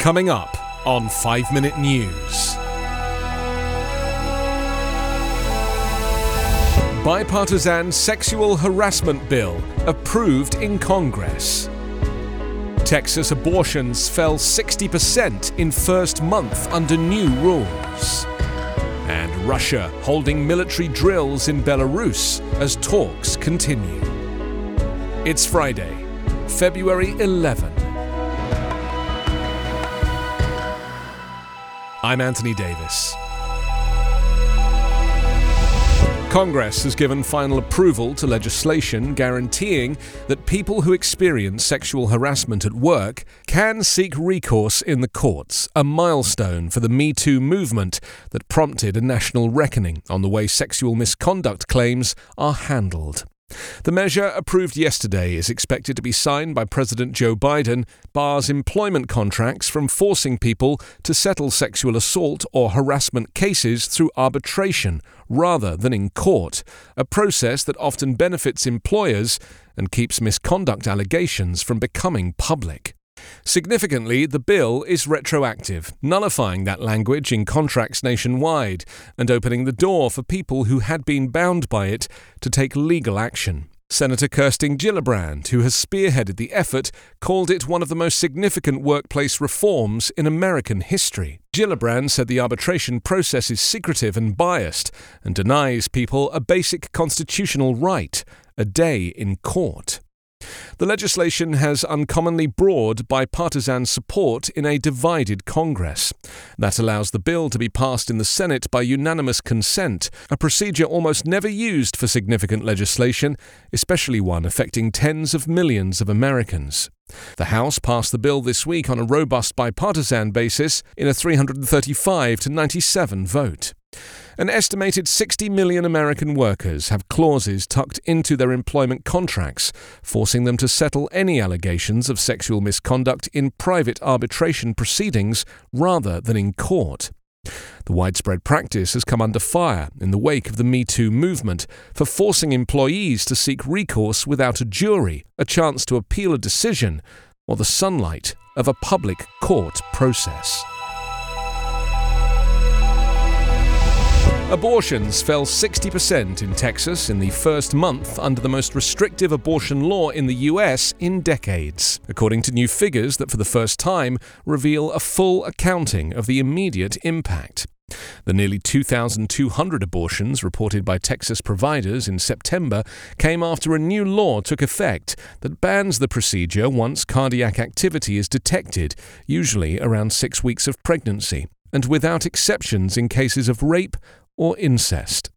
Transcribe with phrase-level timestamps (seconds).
[0.00, 2.54] Coming up on 5 Minute News.
[7.04, 11.68] Bipartisan sexual harassment bill approved in Congress.
[12.84, 18.24] Texas abortions fell 60% in first month under new rules.
[19.08, 24.00] And Russia holding military drills in Belarus as talks continue.
[25.24, 25.92] It's Friday,
[26.46, 27.77] February 11.
[32.04, 33.16] I'm Anthony Davis.
[36.30, 39.96] Congress has given final approval to legislation guaranteeing
[40.28, 45.82] that people who experience sexual harassment at work can seek recourse in the courts, a
[45.82, 47.98] milestone for the Me Too movement
[48.30, 53.24] that prompted a national reckoning on the way sexual misconduct claims are handled.
[53.88, 59.08] The measure approved yesterday is expected to be signed by President Joe Biden, bars employment
[59.08, 65.94] contracts from forcing people to settle sexual assault or harassment cases through arbitration rather than
[65.94, 66.62] in court,
[66.98, 69.38] a process that often benefits employers
[69.76, 72.97] and keeps misconduct allegations from becoming public.
[73.44, 78.84] Significantly, the bill is retroactive, nullifying that language in contracts nationwide
[79.16, 82.08] and opening the door for people who had been bound by it
[82.40, 83.68] to take legal action.
[83.90, 86.90] Senator Kirsten Gillibrand, who has spearheaded the effort,
[87.22, 91.40] called it one of the most significant workplace reforms in American history.
[91.54, 94.90] Gillibrand said the arbitration process is secretive and biased
[95.24, 98.24] and denies people a basic constitutional right,
[98.58, 100.00] a day in court.
[100.78, 106.12] The legislation has uncommonly broad bipartisan support in a divided Congress.
[106.56, 110.84] That allows the bill to be passed in the Senate by unanimous consent, a procedure
[110.84, 113.36] almost never used for significant legislation,
[113.72, 116.90] especially one affecting tens of millions of Americans.
[117.36, 122.40] The House passed the bill this week on a robust bipartisan basis in a 335
[122.40, 123.72] to 97 vote.
[124.40, 130.56] An estimated 60 million American workers have clauses tucked into their employment contracts, forcing them
[130.58, 137.10] to settle any allegations of sexual misconduct in private arbitration proceedings rather than in court.
[137.86, 141.66] The widespread practice has come under fire in the wake of the Me Too movement
[141.92, 147.02] for forcing employees to seek recourse without a jury, a chance to appeal a decision,
[147.48, 150.62] or the sunlight of a public court process.
[154.50, 160.08] Abortions fell 60% in Texas in the first month under the most restrictive abortion law
[160.08, 164.16] in the US in decades, according to new figures that for the first time
[164.46, 167.66] reveal a full accounting of the immediate impact.
[168.24, 172.84] The nearly 2,200 abortions reported by Texas providers in September
[173.18, 178.30] came after a new law took effect that bans the procedure once cardiac activity is
[178.30, 178.94] detected,
[179.26, 183.96] usually around six weeks of pregnancy, and without exceptions in cases of rape
[184.36, 185.30] or incest.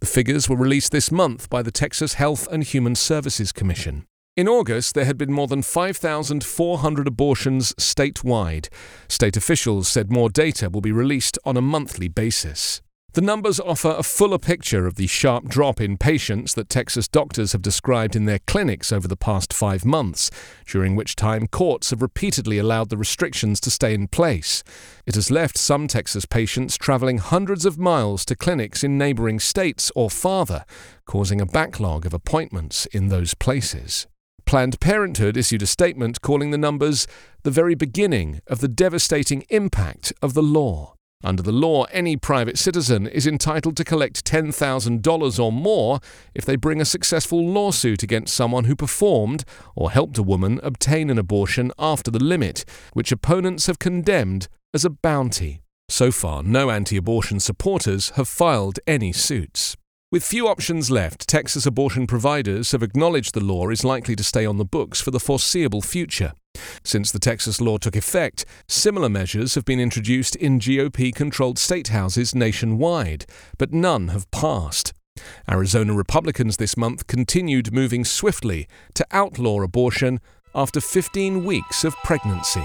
[0.00, 4.04] The figures were released this month by the Texas Health and Human Services Commission.
[4.36, 8.68] In August, there had been more than 5,400 abortions statewide.
[9.08, 12.80] State officials said more data will be released on a monthly basis.
[13.14, 17.52] The numbers offer a fuller picture of the sharp drop in patients that Texas doctors
[17.52, 20.30] have described in their clinics over the past five months,
[20.66, 24.64] during which time courts have repeatedly allowed the restrictions to stay in place.
[25.04, 29.92] It has left some Texas patients traveling hundreds of miles to clinics in neighboring states
[29.94, 30.64] or farther,
[31.04, 34.06] causing a backlog of appointments in those places.
[34.46, 37.06] Planned Parenthood issued a statement calling the numbers
[37.42, 40.94] the very beginning of the devastating impact of the law.
[41.24, 46.00] Under the law, any private citizen is entitled to collect $10,000 or more
[46.34, 49.44] if they bring a successful lawsuit against someone who performed
[49.76, 54.84] or helped a woman obtain an abortion after the limit, which opponents have condemned as
[54.84, 55.60] a bounty.
[55.88, 59.76] So far, no anti abortion supporters have filed any suits.
[60.10, 64.44] With few options left, Texas abortion providers have acknowledged the law is likely to stay
[64.44, 66.32] on the books for the foreseeable future.
[66.84, 71.88] Since the Texas law took effect, similar measures have been introduced in GOP controlled state
[71.88, 73.26] houses nationwide,
[73.58, 74.92] but none have passed.
[75.48, 80.20] Arizona Republicans this month continued moving swiftly to outlaw abortion
[80.54, 82.64] after 15 weeks of pregnancy.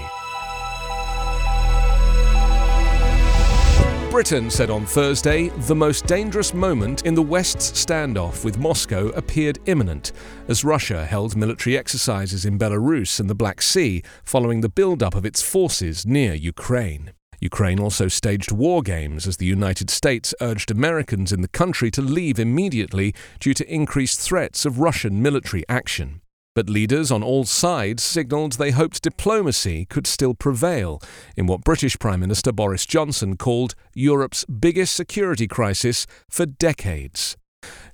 [4.10, 9.58] Britain said on Thursday the most dangerous moment in the West's standoff with Moscow appeared
[9.66, 10.12] imminent
[10.48, 15.26] as Russia held military exercises in Belarus and the Black Sea following the build-up of
[15.26, 17.12] its forces near Ukraine.
[17.40, 22.00] Ukraine also staged war games as the United States urged Americans in the country to
[22.00, 26.22] leave immediately due to increased threats of Russian military action.
[26.54, 31.00] But leaders on all sides signalled they hoped diplomacy could still prevail
[31.36, 37.36] in what British Prime Minister Boris Johnson called Europe's biggest security crisis for decades.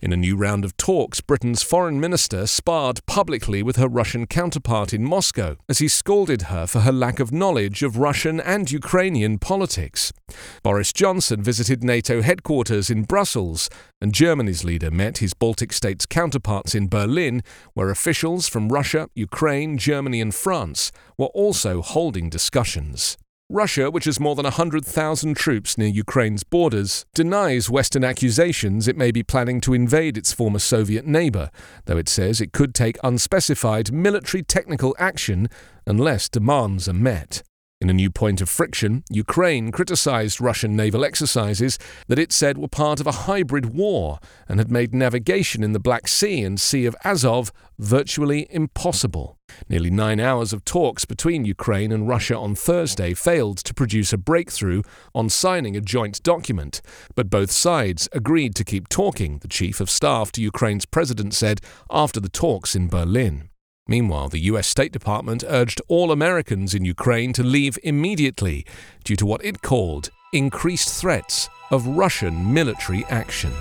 [0.00, 4.92] In a new round of talks, Britain's foreign minister sparred publicly with her Russian counterpart
[4.92, 9.38] in Moscow as he scolded her for her lack of knowledge of Russian and Ukrainian
[9.38, 10.12] politics.
[10.62, 16.74] Boris Johnson visited NATO headquarters in Brussels, and Germany's leader met his Baltic states counterparts
[16.74, 17.42] in Berlin,
[17.72, 23.16] where officials from Russia, Ukraine, Germany, and France were also holding discussions.
[23.50, 29.10] Russia, which has more than 100,000 troops near Ukraine's borders, denies Western accusations it may
[29.10, 31.50] be planning to invade its former Soviet neighbour,
[31.84, 35.48] though it says it could take unspecified military technical action
[35.86, 37.42] unless demands are met.
[37.84, 41.78] In a new point of friction, Ukraine criticized Russian naval exercises
[42.08, 45.78] that it said were part of a hybrid war and had made navigation in the
[45.78, 49.36] Black Sea and Sea of Azov virtually impossible.
[49.68, 54.16] Nearly nine hours of talks between Ukraine and Russia on Thursday failed to produce a
[54.16, 54.80] breakthrough
[55.14, 56.80] on signing a joint document,
[57.14, 61.60] but both sides agreed to keep talking, the chief of staff to Ukraine's president said
[61.90, 63.50] after the talks in Berlin.
[63.86, 68.64] Meanwhile, the US State Department urged all Americans in Ukraine to leave immediately
[69.04, 73.52] due to what it called increased threats of Russian military action.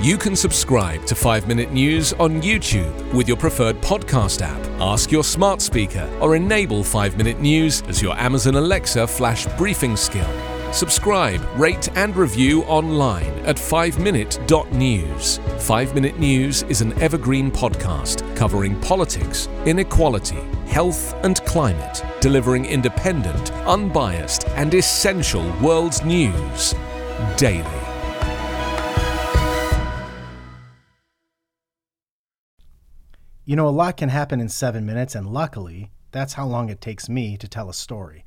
[0.00, 4.64] You can subscribe to 5 Minute News on YouTube with your preferred podcast app.
[4.80, 9.96] Ask your smart speaker or enable 5 Minute News as your Amazon Alexa flash briefing
[9.96, 10.28] skill.
[10.72, 15.38] Subscribe, rate, and review online at 5minute.news.
[15.66, 23.50] 5 Minute News is an evergreen podcast covering politics, inequality, health, and climate, delivering independent,
[23.66, 26.74] unbiased, and essential world news
[27.38, 27.64] daily.
[33.46, 36.82] You know, a lot can happen in seven minutes, and luckily, that's how long it
[36.82, 38.26] takes me to tell a story.